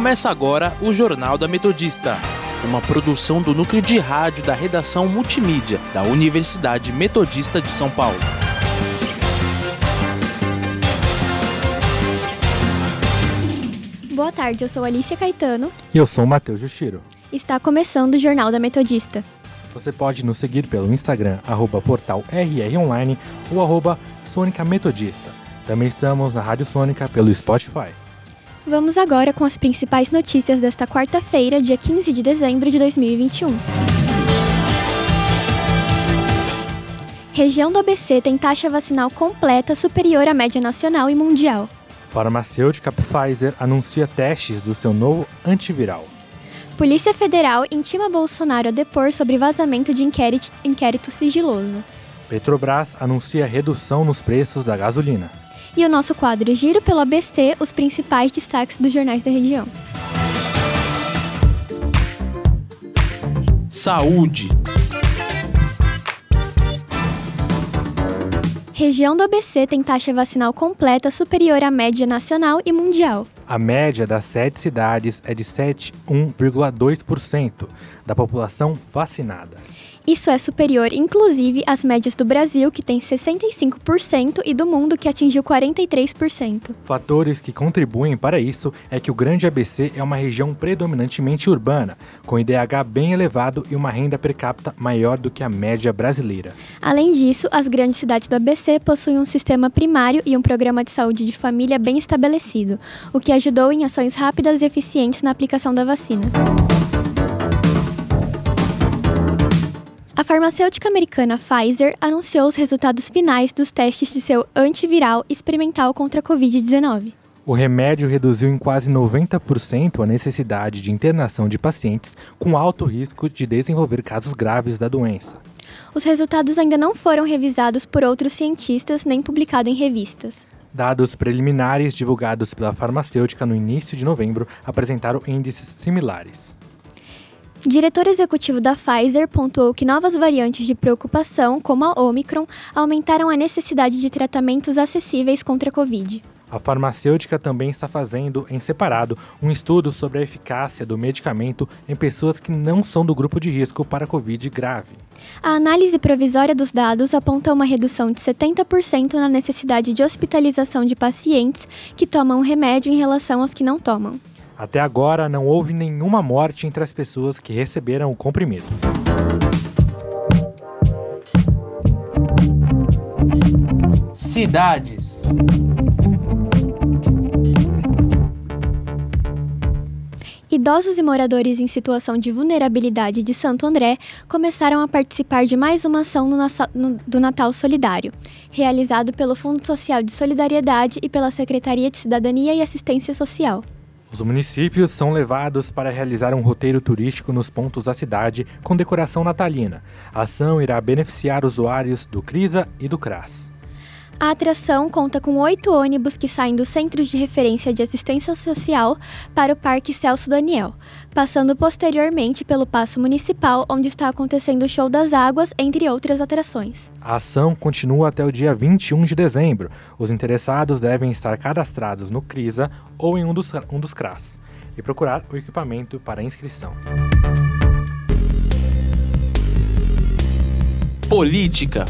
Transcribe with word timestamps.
Começa 0.00 0.30
agora 0.30 0.72
o 0.80 0.94
Jornal 0.94 1.36
da 1.36 1.46
Metodista, 1.46 2.16
uma 2.64 2.80
produção 2.80 3.42
do 3.42 3.52
núcleo 3.52 3.82
de 3.82 3.98
rádio 3.98 4.42
da 4.42 4.54
redação 4.54 5.06
multimídia 5.06 5.78
da 5.92 6.02
Universidade 6.02 6.90
Metodista 6.90 7.60
de 7.60 7.68
São 7.68 7.90
Paulo. 7.90 8.16
Boa 14.14 14.32
tarde, 14.32 14.64
eu 14.64 14.70
sou 14.70 14.84
Alicia 14.84 15.18
Caetano. 15.18 15.70
E 15.92 15.98
eu 15.98 16.06
sou 16.06 16.24
o 16.24 16.26
Matheus 16.26 16.60
Jushiro. 16.60 17.02
Está 17.30 17.60
começando 17.60 18.14
o 18.14 18.18
Jornal 18.18 18.50
da 18.50 18.58
Metodista. 18.58 19.22
Você 19.74 19.92
pode 19.92 20.24
nos 20.24 20.38
seguir 20.38 20.66
pelo 20.66 20.90
Instagram, 20.90 21.40
arroba 21.46 21.78
portal 21.82 22.24
RROnline 22.32 23.18
ou 23.52 23.62
arroba 23.62 23.98
Sônica 24.24 24.64
Metodista. 24.64 25.30
Também 25.66 25.88
estamos 25.88 26.32
na 26.32 26.40
Rádio 26.40 26.64
Sônica 26.64 27.06
pelo 27.06 27.32
Spotify. 27.34 27.99
Vamos 28.70 28.96
agora 28.96 29.32
com 29.32 29.44
as 29.44 29.56
principais 29.56 30.12
notícias 30.12 30.60
desta 30.60 30.86
quarta-feira, 30.86 31.60
dia 31.60 31.76
15 31.76 32.12
de 32.12 32.22
dezembro 32.22 32.70
de 32.70 32.78
2021. 32.78 33.48
Região 37.32 37.72
do 37.72 37.80
ABC 37.80 38.20
tem 38.20 38.38
taxa 38.38 38.70
vacinal 38.70 39.10
completa 39.10 39.74
superior 39.74 40.28
à 40.28 40.32
média 40.32 40.60
nacional 40.60 41.10
e 41.10 41.16
mundial. 41.16 41.68
Farmacêutica 42.12 42.92
Pfizer 42.92 43.54
anuncia 43.58 44.06
testes 44.06 44.60
do 44.60 44.72
seu 44.72 44.94
novo 44.94 45.26
antiviral. 45.44 46.04
Polícia 46.78 47.12
Federal 47.12 47.64
intima 47.72 48.08
Bolsonaro 48.08 48.68
a 48.68 48.70
depor 48.70 49.12
sobre 49.12 49.36
vazamento 49.36 49.92
de 49.92 50.04
inquérito, 50.04 50.52
inquérito 50.64 51.10
sigiloso. 51.10 51.82
Petrobras 52.28 52.90
anuncia 53.00 53.46
redução 53.46 54.04
nos 54.04 54.20
preços 54.20 54.62
da 54.62 54.76
gasolina. 54.76 55.39
E 55.76 55.84
o 55.84 55.88
nosso 55.88 56.14
quadro 56.14 56.52
Giro 56.54 56.82
pelo 56.82 57.00
ABC, 57.00 57.54
os 57.60 57.70
principais 57.70 58.32
destaques 58.32 58.76
dos 58.76 58.92
jornais 58.92 59.22
da 59.22 59.30
região. 59.30 59.66
Saúde. 63.70 64.48
Região 68.72 69.16
do 69.16 69.22
ABC 69.22 69.66
tem 69.66 69.82
taxa 69.82 70.12
vacinal 70.12 70.52
completa 70.52 71.10
superior 71.10 71.62
à 71.62 71.70
média 71.70 72.06
nacional 72.06 72.60
e 72.64 72.72
mundial. 72.72 73.26
A 73.46 73.58
média 73.58 74.06
das 74.06 74.24
sete 74.24 74.58
cidades 74.58 75.20
é 75.24 75.34
de 75.34 75.44
7,1,2% 75.44 77.68
da 78.06 78.14
população 78.14 78.78
vacinada. 78.92 79.56
Isso 80.10 80.28
é 80.28 80.36
superior, 80.38 80.92
inclusive, 80.92 81.62
às 81.68 81.84
médias 81.84 82.16
do 82.16 82.24
Brasil, 82.24 82.72
que 82.72 82.82
tem 82.82 82.98
65%, 82.98 84.40
e 84.44 84.52
do 84.52 84.66
mundo, 84.66 84.98
que 84.98 85.08
atingiu 85.08 85.40
43%. 85.40 86.74
Fatores 86.82 87.38
que 87.38 87.52
contribuem 87.52 88.16
para 88.16 88.40
isso 88.40 88.72
é 88.90 88.98
que 88.98 89.08
o 89.08 89.14
Grande 89.14 89.46
ABC 89.46 89.92
é 89.94 90.02
uma 90.02 90.16
região 90.16 90.52
predominantemente 90.52 91.48
urbana, 91.48 91.96
com 92.26 92.40
IDH 92.40 92.82
bem 92.84 93.12
elevado 93.12 93.64
e 93.70 93.76
uma 93.76 93.88
renda 93.88 94.18
per 94.18 94.34
capita 94.34 94.74
maior 94.76 95.16
do 95.16 95.30
que 95.30 95.44
a 95.44 95.48
média 95.48 95.92
brasileira. 95.92 96.56
Além 96.82 97.12
disso, 97.12 97.46
as 97.52 97.68
grandes 97.68 97.98
cidades 97.98 98.26
do 98.26 98.34
ABC 98.34 98.80
possuem 98.80 99.16
um 99.16 99.26
sistema 99.26 99.70
primário 99.70 100.22
e 100.26 100.36
um 100.36 100.42
programa 100.42 100.82
de 100.82 100.90
saúde 100.90 101.24
de 101.24 101.38
família 101.38 101.78
bem 101.78 101.96
estabelecido, 101.96 102.80
o 103.12 103.20
que 103.20 103.30
ajudou 103.30 103.70
em 103.70 103.84
ações 103.84 104.16
rápidas 104.16 104.60
e 104.60 104.64
eficientes 104.64 105.22
na 105.22 105.30
aplicação 105.30 105.72
da 105.72 105.84
vacina. 105.84 106.22
A 110.20 110.24
farmacêutica 110.24 110.86
americana 110.86 111.38
Pfizer 111.38 111.94
anunciou 111.98 112.46
os 112.46 112.54
resultados 112.54 113.08
finais 113.08 113.54
dos 113.54 113.70
testes 113.70 114.12
de 114.12 114.20
seu 114.20 114.46
antiviral 114.54 115.24
experimental 115.30 115.94
contra 115.94 116.20
a 116.20 116.22
Covid-19. 116.22 117.14
O 117.46 117.54
remédio 117.54 118.06
reduziu 118.06 118.50
em 118.50 118.58
quase 118.58 118.90
90% 118.90 120.02
a 120.02 120.06
necessidade 120.06 120.82
de 120.82 120.92
internação 120.92 121.48
de 121.48 121.58
pacientes 121.58 122.14
com 122.38 122.54
alto 122.54 122.84
risco 122.84 123.30
de 123.30 123.46
desenvolver 123.46 124.02
casos 124.02 124.34
graves 124.34 124.76
da 124.76 124.88
doença. 124.88 125.38
Os 125.94 126.04
resultados 126.04 126.58
ainda 126.58 126.76
não 126.76 126.94
foram 126.94 127.24
revisados 127.24 127.86
por 127.86 128.04
outros 128.04 128.34
cientistas 128.34 129.06
nem 129.06 129.22
publicados 129.22 129.72
em 129.72 129.74
revistas. 129.74 130.46
Dados 130.70 131.14
preliminares 131.14 131.94
divulgados 131.94 132.52
pela 132.52 132.74
farmacêutica 132.74 133.46
no 133.46 133.56
início 133.56 133.96
de 133.96 134.04
novembro 134.04 134.46
apresentaram 134.66 135.22
índices 135.26 135.72
similares. 135.78 136.59
Diretor 137.66 138.06
executivo 138.06 138.58
da 138.58 138.74
Pfizer 138.74 139.28
pontuou 139.28 139.74
que 139.74 139.84
novas 139.84 140.14
variantes 140.14 140.66
de 140.66 140.74
preocupação, 140.74 141.60
como 141.60 141.84
a 141.84 142.00
Omicron, 142.00 142.46
aumentaram 142.74 143.28
a 143.28 143.36
necessidade 143.36 144.00
de 144.00 144.08
tratamentos 144.08 144.78
acessíveis 144.78 145.42
contra 145.42 145.68
a 145.68 145.72
Covid. 145.72 146.22
A 146.50 146.58
farmacêutica 146.58 147.38
também 147.38 147.70
está 147.70 147.86
fazendo, 147.86 148.44
em 148.50 148.58
separado, 148.58 149.16
um 149.42 149.50
estudo 149.50 149.92
sobre 149.92 150.18
a 150.18 150.22
eficácia 150.22 150.84
do 150.84 150.98
medicamento 150.98 151.68
em 151.88 151.94
pessoas 151.94 152.40
que 152.40 152.50
não 152.50 152.82
são 152.82 153.04
do 153.04 153.14
grupo 153.14 153.38
de 153.38 153.50
risco 153.50 153.84
para 153.84 154.04
a 154.04 154.08
Covid 154.08 154.48
grave. 154.48 154.96
A 155.42 155.50
análise 155.50 155.98
provisória 155.98 156.54
dos 156.54 156.72
dados 156.72 157.14
aponta 157.14 157.52
uma 157.52 157.64
redução 157.64 158.10
de 158.10 158.20
70% 158.20 159.14
na 159.14 159.28
necessidade 159.28 159.92
de 159.92 160.02
hospitalização 160.02 160.84
de 160.84 160.96
pacientes 160.96 161.68
que 161.94 162.06
tomam 162.06 162.40
o 162.40 162.42
remédio 162.42 162.90
em 162.90 162.96
relação 162.96 163.42
aos 163.42 163.54
que 163.54 163.62
não 163.62 163.78
tomam. 163.78 164.18
Até 164.60 164.78
agora, 164.78 165.26
não 165.26 165.46
houve 165.46 165.72
nenhuma 165.72 166.22
morte 166.22 166.66
entre 166.66 166.84
as 166.84 166.92
pessoas 166.92 167.38
que 167.38 167.50
receberam 167.50 168.12
o 168.12 168.14
comprimido. 168.14 168.66
Cidades. 174.12 175.30
Idosos 180.50 180.98
e 180.98 181.02
moradores 181.02 181.58
em 181.58 181.66
situação 181.66 182.18
de 182.18 182.30
vulnerabilidade 182.30 183.22
de 183.22 183.32
Santo 183.32 183.64
André 183.64 183.96
começaram 184.28 184.82
a 184.82 184.88
participar 184.88 185.46
de 185.46 185.56
mais 185.56 185.86
uma 185.86 186.00
ação 186.00 186.28
no, 186.28 186.36
no, 186.74 187.00
do 187.06 187.18
Natal 187.18 187.50
Solidário, 187.54 188.12
realizado 188.50 189.10
pelo 189.10 189.34
Fundo 189.34 189.66
Social 189.66 190.02
de 190.02 190.12
Solidariedade 190.12 191.00
e 191.02 191.08
pela 191.08 191.30
Secretaria 191.30 191.90
de 191.90 191.96
Cidadania 191.96 192.54
e 192.54 192.60
Assistência 192.60 193.14
Social. 193.14 193.64
Os 194.12 194.20
municípios 194.20 194.90
são 194.90 195.12
levados 195.12 195.70
para 195.70 195.90
realizar 195.90 196.34
um 196.34 196.40
roteiro 196.40 196.80
turístico 196.80 197.32
nos 197.32 197.48
pontos 197.48 197.84
da 197.84 197.94
cidade 197.94 198.46
com 198.62 198.76
decoração 198.76 199.22
natalina. 199.22 199.82
A 200.12 200.22
ação 200.22 200.60
irá 200.60 200.80
beneficiar 200.80 201.44
usuários 201.44 202.06
do 202.06 202.20
CRISA 202.20 202.66
e 202.78 202.88
do 202.88 202.98
CRAS. 202.98 203.49
A 204.20 204.32
atração 204.32 204.90
conta 204.90 205.18
com 205.18 205.38
oito 205.38 205.72
ônibus 205.72 206.14
que 206.14 206.28
saem 206.28 206.54
dos 206.54 206.68
Centros 206.68 207.08
de 207.08 207.16
Referência 207.16 207.72
de 207.72 207.82
Assistência 207.82 208.34
Social 208.34 208.98
para 209.34 209.54
o 209.54 209.56
Parque 209.56 209.94
Celso 209.94 210.28
Daniel, 210.28 210.74
passando 211.14 211.56
posteriormente 211.56 212.44
pelo 212.44 212.66
Paço 212.66 213.00
Municipal, 213.00 213.64
onde 213.66 213.88
está 213.88 214.10
acontecendo 214.10 214.64
o 214.64 214.68
Show 214.68 214.90
das 214.90 215.14
Águas, 215.14 215.54
entre 215.58 215.88
outras 215.88 216.20
atrações. 216.20 216.92
A 217.00 217.14
ação 217.14 217.54
continua 217.54 218.08
até 218.08 218.22
o 218.22 218.30
dia 218.30 218.54
21 218.54 219.06
de 219.06 219.14
dezembro. 219.14 219.70
Os 219.98 220.10
interessados 220.10 220.82
devem 220.82 221.10
estar 221.10 221.38
cadastrados 221.38 222.10
no 222.10 222.20
CRISA 222.20 222.70
ou 222.98 223.16
em 223.16 223.24
um 223.24 223.32
dos, 223.32 223.50
um 223.72 223.80
dos 223.80 223.94
CRAS 223.94 224.38
e 224.76 224.82
procurar 224.82 225.24
o 225.32 225.36
equipamento 225.38 225.98
para 225.98 226.22
inscrição. 226.22 226.74
Política 231.08 231.86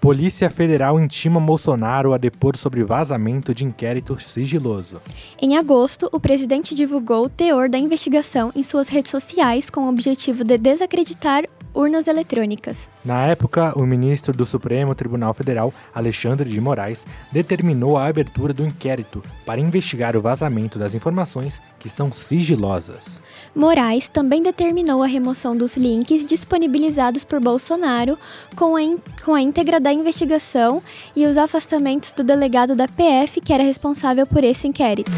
Polícia 0.00 0.48
Federal 0.48 0.98
intima 0.98 1.38
Bolsonaro 1.38 2.14
a 2.14 2.16
depor 2.16 2.56
sobre 2.56 2.82
vazamento 2.82 3.54
de 3.54 3.66
inquérito 3.66 4.18
sigiloso. 4.18 4.98
Em 5.40 5.58
agosto, 5.58 6.08
o 6.10 6.18
presidente 6.18 6.74
divulgou 6.74 7.26
o 7.26 7.28
teor 7.28 7.68
da 7.68 7.76
investigação 7.76 8.50
em 8.56 8.62
suas 8.62 8.88
redes 8.88 9.10
sociais 9.10 9.68
com 9.68 9.82
o 9.82 9.88
objetivo 9.90 10.42
de 10.42 10.56
desacreditar 10.56 11.44
urnas 11.74 12.06
eletrônicas. 12.08 12.90
Na 13.04 13.26
época, 13.26 13.72
o 13.78 13.86
ministro 13.86 14.32
do 14.32 14.44
Supremo 14.44 14.94
Tribunal 14.94 15.34
Federal, 15.34 15.72
Alexandre 15.94 16.48
de 16.48 16.60
Moraes, 16.60 17.06
determinou 17.32 17.96
a 17.96 18.06
abertura 18.06 18.52
do 18.52 18.64
inquérito 18.64 19.22
para 19.44 19.60
investigar 19.60 20.16
o 20.16 20.22
vazamento 20.22 20.78
das 20.78 20.94
informações 20.94 21.60
que 21.78 21.88
são 21.88 22.12
sigilosas. 22.12 23.20
Moraes 23.54 24.08
também 24.08 24.42
determinou 24.42 25.02
a 25.02 25.06
remoção 25.06 25.56
dos 25.56 25.76
links 25.76 26.24
disponibilizados 26.24 27.24
por 27.24 27.40
Bolsonaro 27.40 28.18
com 28.56 28.76
a, 28.76 28.80
com 29.24 29.34
a 29.34 29.40
íntegra 29.40 29.80
da 29.80 29.92
investigação 29.92 30.82
e 31.14 31.26
os 31.26 31.36
afastamentos 31.36 32.12
do 32.12 32.22
delegado 32.22 32.74
da 32.74 32.86
PF 32.86 33.40
que 33.40 33.52
era 33.52 33.62
responsável 33.62 34.26
por 34.26 34.44
esse 34.44 34.68
inquérito. 34.68 35.10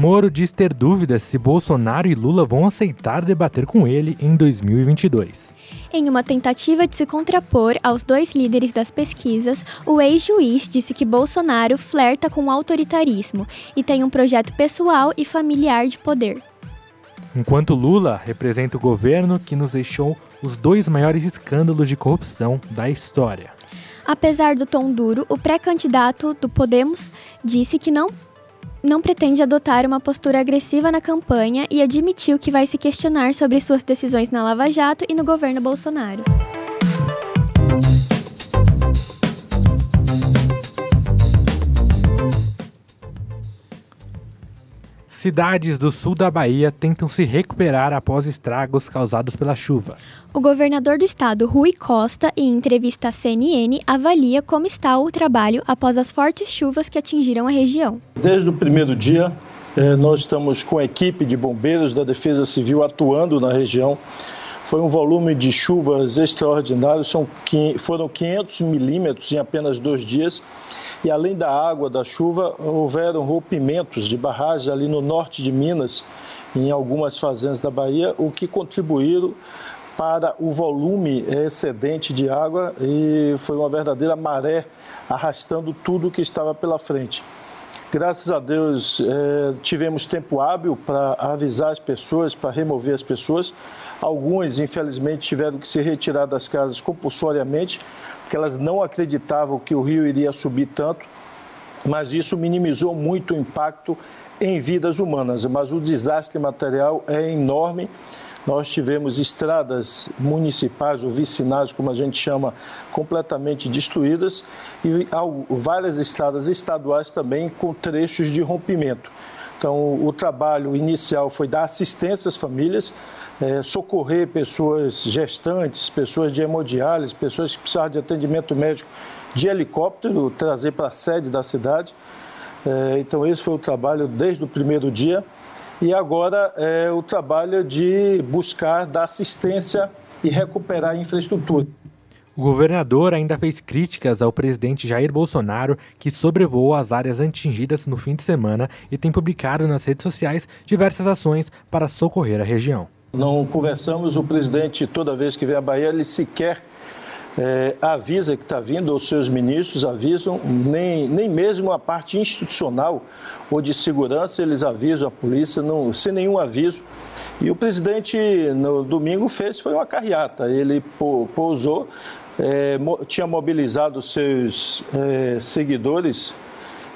Moro 0.00 0.30
diz 0.30 0.50
ter 0.50 0.72
dúvidas 0.72 1.22
se 1.22 1.36
Bolsonaro 1.36 2.08
e 2.08 2.14
Lula 2.14 2.42
vão 2.42 2.66
aceitar 2.66 3.22
debater 3.22 3.66
com 3.66 3.86
ele 3.86 4.16
em 4.18 4.34
2022. 4.34 5.54
Em 5.92 6.08
uma 6.08 6.22
tentativa 6.22 6.86
de 6.86 6.96
se 6.96 7.04
contrapor 7.04 7.76
aos 7.82 8.02
dois 8.02 8.32
líderes 8.34 8.72
das 8.72 8.90
pesquisas, 8.90 9.62
o 9.84 10.00
ex-juiz 10.00 10.66
disse 10.66 10.94
que 10.94 11.04
Bolsonaro 11.04 11.76
flerta 11.76 12.30
com 12.30 12.46
o 12.46 12.50
autoritarismo 12.50 13.46
e 13.76 13.82
tem 13.82 14.02
um 14.02 14.08
projeto 14.08 14.54
pessoal 14.54 15.12
e 15.18 15.24
familiar 15.26 15.86
de 15.86 15.98
poder. 15.98 16.40
Enquanto 17.36 17.74
Lula 17.74 18.18
representa 18.24 18.78
o 18.78 18.80
governo 18.80 19.38
que 19.38 19.54
nos 19.54 19.72
deixou 19.72 20.16
os 20.42 20.56
dois 20.56 20.88
maiores 20.88 21.24
escândalos 21.24 21.86
de 21.86 21.94
corrupção 21.94 22.58
da 22.70 22.88
história. 22.88 23.50
Apesar 24.06 24.56
do 24.56 24.64
tom 24.64 24.90
duro, 24.90 25.26
o 25.28 25.36
pré-candidato 25.36 26.32
do 26.40 26.48
Podemos 26.48 27.12
disse 27.44 27.78
que 27.78 27.90
não 27.90 28.08
não 28.82 29.00
pretende 29.00 29.42
adotar 29.42 29.86
uma 29.86 30.00
postura 30.00 30.40
agressiva 30.40 30.90
na 30.90 31.00
campanha 31.00 31.66
e 31.70 31.82
admitiu 31.82 32.38
que 32.38 32.50
vai 32.50 32.66
se 32.66 32.78
questionar 32.78 33.34
sobre 33.34 33.60
suas 33.60 33.82
decisões 33.82 34.30
na 34.30 34.42
Lava 34.42 34.70
Jato 34.70 35.04
e 35.08 35.14
no 35.14 35.24
governo 35.24 35.60
Bolsonaro. 35.60 36.22
Cidades 45.20 45.76
do 45.76 45.92
sul 45.92 46.14
da 46.14 46.30
Bahia 46.30 46.72
tentam 46.72 47.06
se 47.06 47.24
recuperar 47.24 47.92
após 47.92 48.24
estragos 48.24 48.88
causados 48.88 49.36
pela 49.36 49.54
chuva. 49.54 49.98
O 50.32 50.40
governador 50.40 50.96
do 50.96 51.04
estado, 51.04 51.46
Rui 51.46 51.74
Costa, 51.74 52.32
em 52.34 52.48
entrevista 52.48 53.08
à 53.08 53.12
CNN, 53.12 53.80
avalia 53.86 54.40
como 54.40 54.66
está 54.66 54.98
o 54.98 55.10
trabalho 55.10 55.62
após 55.66 55.98
as 55.98 56.10
fortes 56.10 56.48
chuvas 56.48 56.88
que 56.88 56.96
atingiram 56.96 57.46
a 57.46 57.50
região. 57.50 58.00
Desde 58.14 58.48
o 58.48 58.52
primeiro 58.54 58.96
dia, 58.96 59.30
eh, 59.76 59.94
nós 59.94 60.20
estamos 60.20 60.62
com 60.62 60.78
a 60.78 60.84
equipe 60.84 61.22
de 61.26 61.36
bombeiros 61.36 61.92
da 61.92 62.02
Defesa 62.02 62.46
Civil 62.46 62.82
atuando 62.82 63.38
na 63.38 63.52
região. 63.52 63.98
Foi 64.70 64.80
um 64.80 64.88
volume 64.88 65.34
de 65.34 65.50
chuvas 65.50 66.16
extraordinário, 66.16 67.04
são, 67.04 67.26
foram 67.76 68.08
500 68.08 68.60
milímetros 68.60 69.32
em 69.32 69.36
apenas 69.36 69.80
dois 69.80 70.02
dias 70.04 70.40
e 71.02 71.10
além 71.10 71.34
da 71.36 71.50
água 71.50 71.90
da 71.90 72.04
chuva, 72.04 72.54
houveram 72.56 73.24
rompimentos 73.24 74.06
de 74.06 74.16
barragens 74.16 74.72
ali 74.72 74.86
no 74.86 75.00
norte 75.00 75.42
de 75.42 75.50
Minas, 75.50 76.04
em 76.54 76.70
algumas 76.70 77.18
fazendas 77.18 77.58
da 77.58 77.68
Bahia, 77.68 78.14
o 78.16 78.30
que 78.30 78.46
contribuíram 78.46 79.34
para 79.96 80.36
o 80.38 80.52
volume 80.52 81.22
excedente 81.22 82.12
de 82.12 82.30
água 82.30 82.72
e 82.80 83.34
foi 83.38 83.56
uma 83.56 83.68
verdadeira 83.68 84.14
maré 84.14 84.66
arrastando 85.08 85.74
tudo 85.74 86.12
que 86.12 86.22
estava 86.22 86.54
pela 86.54 86.78
frente. 86.78 87.24
Graças 87.90 88.30
a 88.30 88.38
Deus 88.38 89.00
eh, 89.00 89.52
tivemos 89.62 90.06
tempo 90.06 90.40
hábil 90.40 90.78
para 90.86 91.14
avisar 91.14 91.72
as 91.72 91.80
pessoas, 91.80 92.36
para 92.36 92.52
remover 92.52 92.94
as 92.94 93.02
pessoas. 93.02 93.52
Alguns, 94.00 94.58
infelizmente, 94.58 95.28
tiveram 95.28 95.58
que 95.58 95.68
se 95.68 95.80
retirar 95.82 96.26
das 96.26 96.48
casas 96.48 96.80
compulsoriamente, 96.80 97.80
que 98.30 98.36
elas 98.36 98.56
não 98.56 98.82
acreditavam 98.82 99.58
que 99.58 99.74
o 99.74 99.82
rio 99.82 100.06
iria 100.06 100.32
subir 100.32 100.66
tanto, 100.66 101.04
mas 101.84 102.12
isso 102.12 102.36
minimizou 102.36 102.94
muito 102.94 103.34
o 103.34 103.36
impacto 103.36 103.96
em 104.40 104.58
vidas 104.58 104.98
humanas. 104.98 105.44
Mas 105.44 105.72
o 105.72 105.80
desastre 105.80 106.38
material 106.38 107.04
é 107.06 107.30
enorme. 107.30 107.90
Nós 108.46 108.70
tivemos 108.70 109.18
estradas 109.18 110.08
municipais 110.18 111.04
ou 111.04 111.10
vicinais, 111.10 111.72
como 111.72 111.90
a 111.90 111.94
gente 111.94 112.16
chama, 112.16 112.54
completamente 112.90 113.68
destruídas 113.68 114.42
e 114.82 115.06
várias 115.50 115.98
estradas 115.98 116.48
estaduais 116.48 117.10
também 117.10 117.50
com 117.50 117.74
trechos 117.74 118.30
de 118.30 118.40
rompimento. 118.40 119.10
Então, 119.58 120.02
o 120.02 120.10
trabalho 120.10 120.74
inicial 120.74 121.28
foi 121.28 121.46
dar 121.46 121.64
assistência 121.64 122.30
às 122.30 122.36
famílias, 122.36 122.94
é, 123.40 123.62
socorrer 123.62 124.28
pessoas 124.28 125.02
gestantes, 125.02 125.88
pessoas 125.88 126.32
de 126.32 126.42
hemodiálise, 126.42 127.14
pessoas 127.14 127.54
que 127.54 127.62
precisavam 127.62 127.90
de 127.90 127.98
atendimento 127.98 128.54
médico 128.54 128.88
de 129.34 129.48
helicóptero, 129.48 130.30
trazer 130.30 130.72
para 130.72 130.88
a 130.88 130.90
sede 130.90 131.30
da 131.30 131.42
cidade. 131.42 131.94
É, 132.66 132.98
então, 132.98 133.26
esse 133.26 133.42
foi 133.42 133.54
o 133.54 133.58
trabalho 133.58 134.06
desde 134.06 134.44
o 134.44 134.46
primeiro 134.46 134.90
dia. 134.90 135.24
E 135.80 135.94
agora 135.94 136.52
é 136.56 136.90
o 136.90 137.02
trabalho 137.02 137.64
de 137.64 138.22
buscar 138.28 138.84
dar 138.84 139.04
assistência 139.04 139.90
e 140.22 140.28
recuperar 140.28 140.90
a 140.90 140.96
infraestrutura. 140.96 141.66
O 142.36 142.42
governador 142.42 143.14
ainda 143.14 143.38
fez 143.38 143.60
críticas 143.60 144.20
ao 144.20 144.32
presidente 144.32 144.86
Jair 144.86 145.10
Bolsonaro, 145.10 145.78
que 145.98 146.10
sobrevoou 146.10 146.74
as 146.74 146.92
áreas 146.92 147.20
atingidas 147.20 147.86
no 147.86 147.96
fim 147.96 148.14
de 148.14 148.22
semana 148.22 148.68
e 148.90 148.98
tem 148.98 149.10
publicado 149.10 149.66
nas 149.66 149.84
redes 149.84 150.02
sociais 150.02 150.46
diversas 150.66 151.06
ações 151.06 151.50
para 151.70 151.88
socorrer 151.88 152.40
a 152.40 152.44
região. 152.44 152.99
Não 153.12 153.44
conversamos, 153.44 154.14
o 154.14 154.22
presidente, 154.22 154.86
toda 154.86 155.16
vez 155.16 155.34
que 155.34 155.44
vem 155.44 155.56
à 155.56 155.60
Bahia, 155.60 155.88
ele 155.88 156.04
sequer 156.04 156.62
é, 157.36 157.74
avisa 157.82 158.36
que 158.36 158.44
está 158.44 158.60
vindo, 158.60 158.94
os 158.94 159.08
seus 159.08 159.28
ministros 159.28 159.84
avisam, 159.84 160.40
nem, 160.44 161.08
nem 161.08 161.28
mesmo 161.28 161.72
a 161.72 161.78
parte 161.78 162.20
institucional 162.20 163.02
ou 163.50 163.60
de 163.60 163.74
segurança 163.74 164.42
eles 164.42 164.62
avisam 164.62 165.08
a 165.08 165.10
polícia, 165.10 165.60
não, 165.60 165.92
sem 165.92 166.12
nenhum 166.12 166.38
aviso. 166.38 166.80
E 167.40 167.50
o 167.50 167.56
presidente, 167.56 168.16
no 168.54 168.84
domingo, 168.84 169.26
fez 169.28 169.58
foi 169.58 169.74
uma 169.74 169.86
carreata. 169.86 170.48
Ele 170.48 170.80
pousou, 171.34 171.88
é, 172.38 172.78
tinha 173.08 173.26
mobilizado 173.26 174.00
seus 174.00 174.84
é, 174.94 175.40
seguidores 175.40 176.32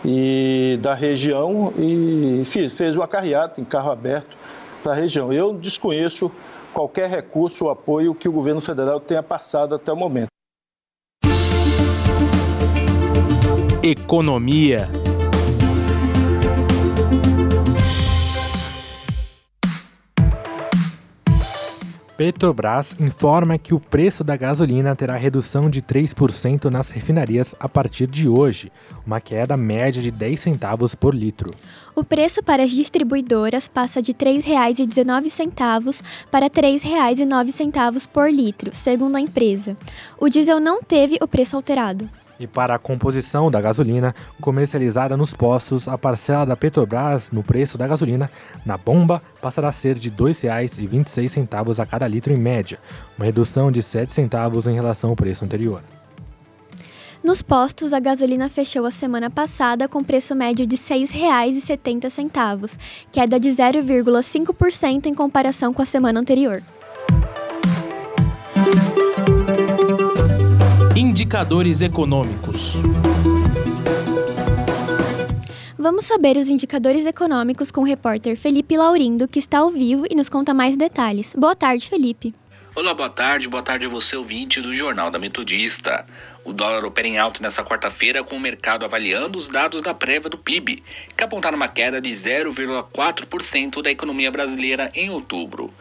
e 0.04 0.78
da 0.80 0.94
região 0.94 1.72
e 1.76 2.42
fez, 2.44 2.72
fez 2.72 2.94
uma 2.94 3.08
carreata 3.08 3.60
em 3.60 3.64
carro 3.64 3.90
aberto 3.90 4.36
para 4.84 4.92
a 4.92 4.96
região. 4.96 5.32
Eu 5.32 5.54
desconheço 5.54 6.30
qualquer 6.74 7.08
recurso 7.08 7.64
ou 7.64 7.70
apoio 7.70 8.14
que 8.14 8.28
o 8.28 8.32
governo 8.32 8.60
federal 8.60 9.00
tenha 9.00 9.22
passado 9.22 9.74
até 9.74 9.90
o 9.90 9.96
momento. 9.96 10.28
Economia. 13.82 14.88
Petrobras 22.16 22.94
informa 23.00 23.58
que 23.58 23.74
o 23.74 23.80
preço 23.80 24.22
da 24.22 24.36
gasolina 24.36 24.94
terá 24.94 25.16
redução 25.16 25.68
de 25.68 25.82
3% 25.82 26.66
nas 26.70 26.90
refinarias 26.90 27.56
a 27.58 27.68
partir 27.68 28.06
de 28.06 28.28
hoje, 28.28 28.70
uma 29.04 29.20
queda 29.20 29.56
média 29.56 30.00
de 30.00 30.12
10 30.12 30.38
centavos 30.38 30.94
por 30.94 31.12
litro. 31.12 31.50
O 31.92 32.04
preço 32.04 32.40
para 32.40 32.62
as 32.62 32.70
distribuidoras 32.70 33.66
passa 33.66 34.00
de 34.00 34.12
R$ 34.12 34.38
3,19 34.38 36.02
para 36.30 36.46
R$ 36.46 36.50
3,09 36.50 38.06
por 38.06 38.30
litro, 38.30 38.70
segundo 38.72 39.16
a 39.16 39.20
empresa. 39.20 39.76
O 40.16 40.28
diesel 40.28 40.60
não 40.60 40.84
teve 40.84 41.18
o 41.20 41.26
preço 41.26 41.56
alterado. 41.56 42.08
E 42.38 42.46
para 42.46 42.74
a 42.74 42.78
composição 42.78 43.50
da 43.50 43.60
gasolina 43.60 44.14
comercializada 44.40 45.16
nos 45.16 45.32
postos, 45.32 45.88
a 45.88 45.96
parcela 45.96 46.44
da 46.44 46.56
Petrobras 46.56 47.30
no 47.30 47.42
preço 47.42 47.78
da 47.78 47.86
gasolina 47.86 48.30
na 48.66 48.76
bomba 48.76 49.22
passará 49.40 49.68
a 49.68 49.72
ser 49.72 49.96
de 49.96 50.08
R$ 50.08 50.16
2,26 50.16 51.78
a 51.78 51.86
cada 51.86 52.08
litro 52.08 52.32
em 52.32 52.36
média, 52.36 52.78
uma 53.16 53.24
redução 53.24 53.70
de 53.70 53.82
7 53.82 54.12
centavos 54.12 54.66
em 54.66 54.74
relação 54.74 55.10
ao 55.10 55.16
preço 55.16 55.44
anterior. 55.44 55.82
Nos 57.24 57.40
postos, 57.40 57.94
a 57.94 58.00
gasolina 58.00 58.50
fechou 58.50 58.84
a 58.84 58.90
semana 58.90 59.30
passada 59.30 59.88
com 59.88 60.04
preço 60.04 60.34
médio 60.34 60.66
de 60.66 60.76
R$ 60.76 60.82
6,70, 60.82 62.78
queda 63.10 63.40
de 63.40 63.48
0,5% 63.48 65.06
em 65.06 65.14
comparação 65.14 65.72
com 65.72 65.80
a 65.80 65.86
semana 65.86 66.20
anterior. 66.20 66.62
Indicadores 71.34 71.80
econômicos. 71.80 72.74
Vamos 75.76 76.04
saber 76.04 76.36
os 76.36 76.48
indicadores 76.48 77.06
econômicos 77.06 77.72
com 77.72 77.80
o 77.80 77.84
repórter 77.84 78.36
Felipe 78.36 78.76
Laurindo, 78.76 79.26
que 79.26 79.40
está 79.40 79.58
ao 79.58 79.68
vivo 79.72 80.06
e 80.08 80.14
nos 80.14 80.28
conta 80.28 80.54
mais 80.54 80.76
detalhes. 80.76 81.34
Boa 81.36 81.56
tarde, 81.56 81.88
Felipe. 81.88 82.32
Olá, 82.72 82.94
boa 82.94 83.10
tarde, 83.10 83.48
boa 83.48 83.64
tarde 83.64 83.84
a 83.86 83.88
você, 83.88 84.16
ouvinte 84.16 84.60
do 84.60 84.72
Jornal 84.72 85.10
da 85.10 85.18
Metodista. 85.18 86.06
O 86.44 86.52
dólar 86.52 86.84
opera 86.84 87.08
em 87.08 87.18
alta 87.18 87.42
nesta 87.42 87.64
quarta-feira, 87.64 88.22
com 88.22 88.36
o 88.36 88.40
mercado 88.40 88.84
avaliando 88.84 89.36
os 89.36 89.48
dados 89.48 89.82
da 89.82 89.92
prévia 89.92 90.30
do 90.30 90.38
PIB, 90.38 90.84
que 91.16 91.24
apontaram 91.24 91.56
uma 91.56 91.66
queda 91.66 92.00
de 92.00 92.10
0,4% 92.10 93.82
da 93.82 93.90
economia 93.90 94.30
brasileira 94.30 94.88
em 94.94 95.10
outubro. 95.10 95.74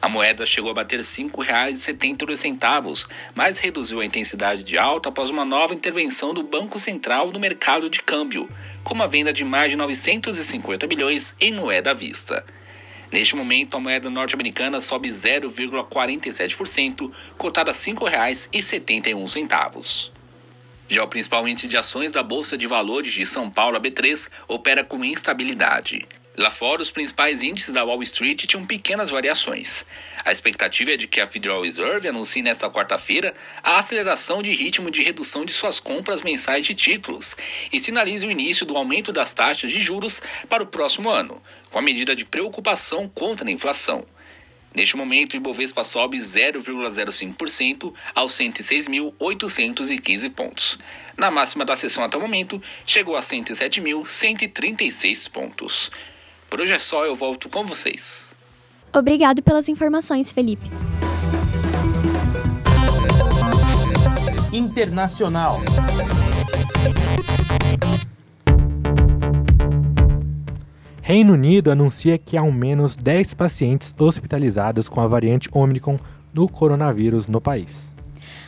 A 0.00 0.08
moeda 0.08 0.46
chegou 0.46 0.70
a 0.70 0.74
bater 0.74 1.00
R$ 1.00 1.04
5,72, 1.04 3.08
mas 3.34 3.58
reduziu 3.58 4.00
a 4.00 4.04
intensidade 4.04 4.62
de 4.62 4.78
alta 4.78 5.08
após 5.08 5.28
uma 5.28 5.44
nova 5.44 5.74
intervenção 5.74 6.32
do 6.32 6.44
Banco 6.44 6.78
Central 6.78 7.32
no 7.32 7.40
mercado 7.40 7.90
de 7.90 8.00
câmbio, 8.00 8.48
com 8.84 8.94
uma 8.94 9.08
venda 9.08 9.32
de 9.32 9.44
mais 9.44 9.72
de 9.72 9.76
950 9.76 10.86
bilhões 10.86 11.34
em 11.40 11.52
moeda 11.52 11.90
à 11.90 11.94
vista. 11.94 12.46
Neste 13.10 13.34
momento, 13.34 13.76
a 13.76 13.80
moeda 13.80 14.08
norte-americana 14.08 14.80
sobe 14.80 15.08
0,47%, 15.08 17.10
cotada 17.36 17.72
a 17.72 17.74
R$ 17.74 17.80
5,71. 17.80 20.10
Já 20.88 21.02
o 21.02 21.08
principal 21.08 21.48
índice 21.48 21.66
de 21.66 21.76
ações 21.76 22.12
da 22.12 22.22
Bolsa 22.22 22.56
de 22.56 22.66
Valores 22.66 23.12
de 23.12 23.26
São 23.26 23.50
Paulo, 23.50 23.76
a 23.76 23.80
B3, 23.80 24.30
opera 24.46 24.84
com 24.84 25.04
instabilidade. 25.04 26.06
Lá 26.38 26.50
fora, 26.52 26.80
os 26.80 26.88
principais 26.88 27.42
índices 27.42 27.74
da 27.74 27.82
Wall 27.82 28.00
Street 28.04 28.46
tinham 28.46 28.64
pequenas 28.64 29.10
variações. 29.10 29.84
A 30.24 30.30
expectativa 30.30 30.92
é 30.92 30.96
de 30.96 31.08
que 31.08 31.20
a 31.20 31.26
Federal 31.26 31.62
Reserve 31.62 32.06
anuncie 32.06 32.42
nesta 32.42 32.70
quarta-feira 32.70 33.34
a 33.60 33.80
aceleração 33.80 34.40
de 34.40 34.52
ritmo 34.52 34.88
de 34.88 35.02
redução 35.02 35.44
de 35.44 35.52
suas 35.52 35.80
compras 35.80 36.22
mensais 36.22 36.64
de 36.64 36.76
títulos 36.76 37.36
e 37.72 37.80
sinalize 37.80 38.24
o 38.24 38.30
início 38.30 38.64
do 38.64 38.76
aumento 38.76 39.12
das 39.12 39.34
taxas 39.34 39.72
de 39.72 39.80
juros 39.80 40.22
para 40.48 40.62
o 40.62 40.66
próximo 40.66 41.10
ano, 41.10 41.42
com 41.70 41.80
a 41.80 41.82
medida 41.82 42.14
de 42.14 42.24
preocupação 42.24 43.08
contra 43.08 43.48
a 43.48 43.50
inflação. 43.50 44.06
Neste 44.72 44.96
momento, 44.96 45.34
o 45.34 45.38
Ibovespa 45.38 45.82
sobe 45.82 46.18
0,05% 46.18 47.92
aos 48.14 48.38
106.815 48.38 50.30
pontos. 50.30 50.78
Na 51.16 51.32
máxima 51.32 51.64
da 51.64 51.76
sessão 51.76 52.04
até 52.04 52.16
o 52.16 52.20
momento, 52.20 52.62
chegou 52.86 53.16
a 53.16 53.22
107.136 53.22 55.28
pontos. 55.32 55.90
Por 56.48 56.62
hoje 56.62 56.72
é 56.72 56.78
só, 56.78 57.04
eu 57.04 57.14
volto 57.14 57.48
com 57.48 57.64
vocês. 57.64 58.34
Obrigado 58.92 59.42
pelas 59.42 59.68
informações, 59.68 60.32
Felipe. 60.32 60.66
Internacional. 64.50 65.60
Reino 71.02 71.34
Unido 71.34 71.70
anuncia 71.70 72.16
que 72.16 72.36
há 72.36 72.40
ao 72.40 72.50
menos 72.50 72.96
10 72.96 73.34
pacientes 73.34 73.94
hospitalizados 73.98 74.88
com 74.88 75.00
a 75.02 75.06
variante 75.06 75.50
Omicron 75.52 75.98
do 76.32 76.48
coronavírus 76.48 77.26
no 77.26 77.40
país. 77.42 77.94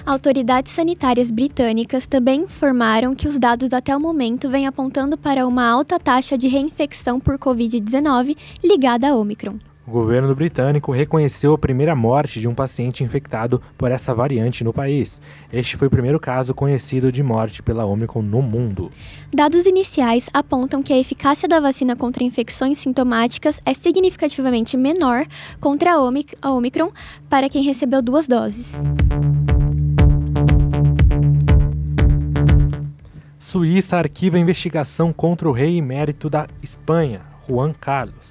Autoridades 0.05 0.73
sanitárias 0.73 1.31
britânicas 1.31 2.07
também 2.07 2.43
informaram 2.43 3.15
que 3.15 3.29
os 3.29 3.39
dados 3.39 3.73
até 3.73 3.97
o 3.97 4.01
momento 4.01 4.49
vêm 4.49 4.67
apontando 4.67 5.17
para 5.17 5.47
uma 5.47 5.67
alta 5.69 5.99
taxa 5.99 6.37
de 6.37 6.49
reinfecção 6.49 7.21
por 7.21 7.39
Covid-19 7.39 8.37
ligada 8.63 9.09
a 9.09 9.15
Omicron. 9.15 9.59
O 9.91 9.93
governo 9.93 10.33
britânico 10.37 10.93
reconheceu 10.93 11.53
a 11.53 11.59
primeira 11.59 11.97
morte 11.97 12.39
de 12.39 12.47
um 12.47 12.55
paciente 12.55 13.03
infectado 13.03 13.61
por 13.77 13.91
essa 13.91 14.15
variante 14.15 14.63
no 14.63 14.73
país. 14.73 15.21
Este 15.53 15.77
foi 15.77 15.89
o 15.89 15.91
primeiro 15.91 16.21
caso 16.21 16.55
conhecido 16.55 17.11
de 17.11 17.25
morte 17.25 17.61
pela 17.61 17.85
Omicron 17.85 18.23
no 18.23 18.41
mundo. 18.41 18.89
Dados 19.35 19.67
iniciais 19.67 20.29
apontam 20.33 20.81
que 20.81 20.93
a 20.93 20.99
eficácia 20.99 21.49
da 21.49 21.59
vacina 21.59 21.97
contra 21.97 22.23
infecções 22.23 22.79
sintomáticas 22.79 23.61
é 23.67 23.75
significativamente 23.75 24.77
menor 24.77 25.27
contra 25.59 25.95
a 25.95 26.51
Omicron 26.53 26.93
para 27.29 27.49
quem 27.49 27.65
recebeu 27.65 28.01
duas 28.01 28.29
doses. 28.29 28.81
Suíça 33.51 33.97
arquiva 33.97 34.39
investigação 34.39 35.13
contra 35.13 35.49
o 35.49 35.51
rei 35.51 35.77
emérito 35.77 36.31
da 36.31 36.47
Espanha, 36.63 37.23
Juan 37.49 37.73
Carlos. 37.73 38.25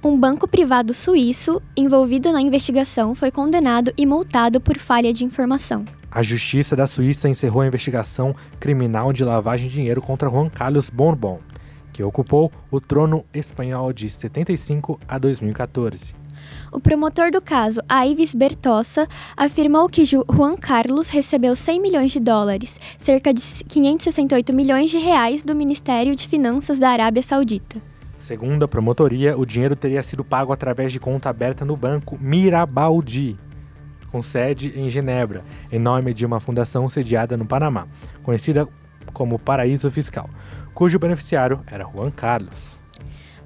Um 0.00 0.16
banco 0.16 0.46
privado 0.46 0.94
suíço 0.94 1.60
envolvido 1.76 2.30
na 2.30 2.40
investigação 2.40 3.16
foi 3.16 3.32
condenado 3.32 3.92
e 3.98 4.06
multado 4.06 4.60
por 4.60 4.78
falha 4.78 5.12
de 5.12 5.24
informação. 5.24 5.84
A 6.08 6.22
Justiça 6.22 6.76
da 6.76 6.86
Suíça 6.86 7.28
encerrou 7.28 7.62
a 7.62 7.66
investigação 7.66 8.32
criminal 8.60 9.12
de 9.12 9.24
lavagem 9.24 9.66
de 9.66 9.74
dinheiro 9.74 10.00
contra 10.00 10.30
Juan 10.30 10.48
Carlos 10.48 10.88
Bourbon, 10.88 11.40
que 11.92 12.04
ocupou 12.04 12.48
o 12.70 12.80
trono 12.80 13.24
espanhol 13.34 13.92
de 13.92 14.08
75 14.08 15.00
a 15.08 15.18
2014. 15.18 16.14
O 16.72 16.80
promotor 16.80 17.30
do 17.30 17.40
caso, 17.40 17.80
Aives 17.88 18.34
Bertossa, 18.34 19.06
afirmou 19.36 19.88
que 19.88 20.04
Juan 20.04 20.56
Carlos 20.56 21.08
recebeu 21.08 21.54
100 21.54 21.80
milhões 21.80 22.10
de 22.10 22.18
dólares, 22.18 22.80
cerca 22.98 23.32
de 23.32 23.40
568 23.40 24.52
milhões 24.52 24.90
de 24.90 24.98
reais 24.98 25.42
do 25.42 25.54
Ministério 25.54 26.16
de 26.16 26.26
Finanças 26.26 26.78
da 26.78 26.90
Arábia 26.90 27.22
Saudita. 27.22 27.80
Segundo 28.18 28.64
a 28.64 28.68
promotoria, 28.68 29.38
o 29.38 29.46
dinheiro 29.46 29.76
teria 29.76 30.02
sido 30.02 30.24
pago 30.24 30.52
através 30.52 30.90
de 30.90 30.98
conta 30.98 31.28
aberta 31.28 31.64
no 31.64 31.76
banco 31.76 32.18
Mirabaldi, 32.20 33.38
com 34.10 34.20
sede 34.22 34.72
em 34.76 34.90
Genebra, 34.90 35.44
em 35.70 35.78
nome 35.78 36.14
de 36.14 36.24
uma 36.24 36.40
fundação 36.40 36.88
sediada 36.88 37.36
no 37.36 37.46
Panamá, 37.46 37.86
conhecida 38.22 38.66
como 39.12 39.38
Paraíso 39.38 39.90
Fiscal, 39.90 40.28
cujo 40.72 40.98
beneficiário 40.98 41.60
era 41.70 41.84
Juan 41.84 42.10
Carlos 42.10 42.83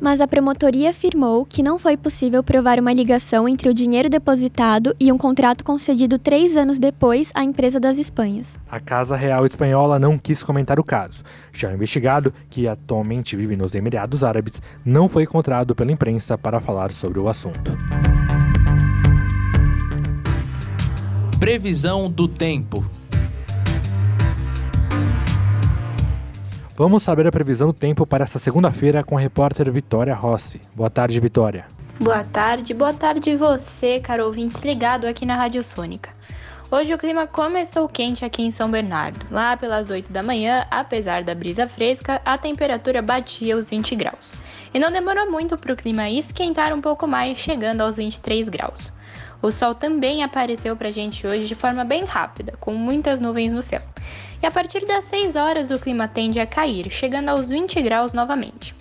mas 0.01 0.21
a 0.21 0.29
promotoria 0.29 0.91
afirmou 0.91 1.45
que 1.45 1.63
não 1.63 1.79
foi 1.79 1.97
possível 1.97 2.43
provar 2.43 2.79
uma 2.79 2.93
ligação 2.93 3.49
entre 3.49 3.69
o 3.69 3.75
dinheiro 3.75 4.09
depositado 4.09 4.95
e 4.99 5.13
um 5.13 5.19
contrato 5.19 5.65
concedido 5.65 6.19
três 6.19 6.57
anos 6.57 6.79
depois 6.79 7.31
à 7.35 7.43
empresa 7.43 7.81
das 7.81 7.99
Espanhas. 7.99 8.59
A 8.71 8.81
Casa 8.81 9.17
Real 9.17 9.45
Espanhola 9.45 9.99
não 9.99 10.19
quis 10.19 10.43
comentar 10.43 10.79
o 10.79 10.85
caso. 10.85 11.23
Já 11.53 11.71
o 11.71 11.75
investigado, 11.75 12.33
que 12.49 12.69
atualmente 12.69 13.37
vive 13.37 13.57
nos 13.57 13.75
Emirados 13.75 14.23
Árabes, 14.23 14.63
não 14.85 15.09
foi 15.09 15.25
encontrado 15.25 15.75
pela 15.75 15.93
imprensa 15.93 16.39
para 16.39 16.61
falar 16.61 16.93
sobre 16.93 17.19
o 17.19 17.29
assunto. 17.29 17.77
Previsão 21.39 22.11
do 22.11 22.27
tempo. 22.27 22.98
Vamos 26.79 27.03
saber 27.03 27.27
a 27.27 27.33
previsão 27.33 27.67
do 27.67 27.73
tempo 27.73 28.07
para 28.07 28.23
esta 28.23 28.39
segunda-feira 28.39 29.03
com 29.03 29.19
a 29.19 29.21
repórter 29.21 29.69
Vitória 29.69 30.15
Rossi. 30.15 30.61
Boa 30.77 30.89
tarde, 30.89 31.19
Vitória. 31.19 31.67
Boa 31.99 32.23
tarde, 32.23 32.73
boa 32.73 32.95
tarde 32.95 33.35
você, 33.35 33.99
caro 33.99 34.27
ouvinte 34.27 34.65
ligado 34.65 35.05
aqui 35.05 35.27
na 35.27 35.35
Rádio 35.35 35.65
Sônica. 35.65 36.11
Hoje 36.71 36.95
o 36.95 36.99
clima 36.99 37.27
começou 37.27 37.89
quente 37.89 38.25
aqui 38.25 38.43
em 38.43 38.53
São 38.53 38.71
Bernardo. 38.71 39.27
Lá 39.29 39.57
pelas 39.57 39.91
8 39.91 40.13
da 40.13 40.23
manhã, 40.23 40.69
apesar 40.71 41.25
da 41.25 41.35
brisa 41.35 41.67
fresca, 41.67 42.23
a 42.25 42.39
temperatura 42.39 43.03
batia 43.03 43.57
os 43.57 43.69
20 43.69 43.97
graus. 43.97 44.31
E 44.73 44.79
não 44.79 44.93
demorou 44.93 45.29
muito 45.29 45.57
para 45.57 45.73
o 45.73 45.77
clima 45.77 46.09
esquentar 46.09 46.73
um 46.73 46.81
pouco 46.81 47.09
mais, 47.09 47.39
chegando 47.39 47.81
aos 47.81 47.97
23 47.97 48.49
graus. 48.49 48.93
O 49.41 49.51
sol 49.51 49.75
também 49.75 50.23
apareceu 50.23 50.77
para 50.77 50.89
a 50.89 50.93
gente 50.93 51.27
hoje 51.27 51.47
de 51.47 51.55
forma 51.55 51.85
bem 51.85 52.05
rápida, 52.05 52.55
com 52.61 52.73
muitas 52.73 53.21
nuvens 53.21 53.53
no 53.53 53.63
céu. 53.63 53.81
E 54.43 54.47
a 54.47 54.51
partir 54.51 54.85
das 54.85 55.05
6 55.05 55.37
horas 55.37 55.71
o 55.71 55.79
clima 55.79 56.09
tende 56.09 56.41
a 56.41 56.47
cair, 56.47 56.91
chegando 56.91 57.29
aos 57.29 57.49
20 57.49 57.81
graus 57.83 58.13
novamente. 58.13 58.75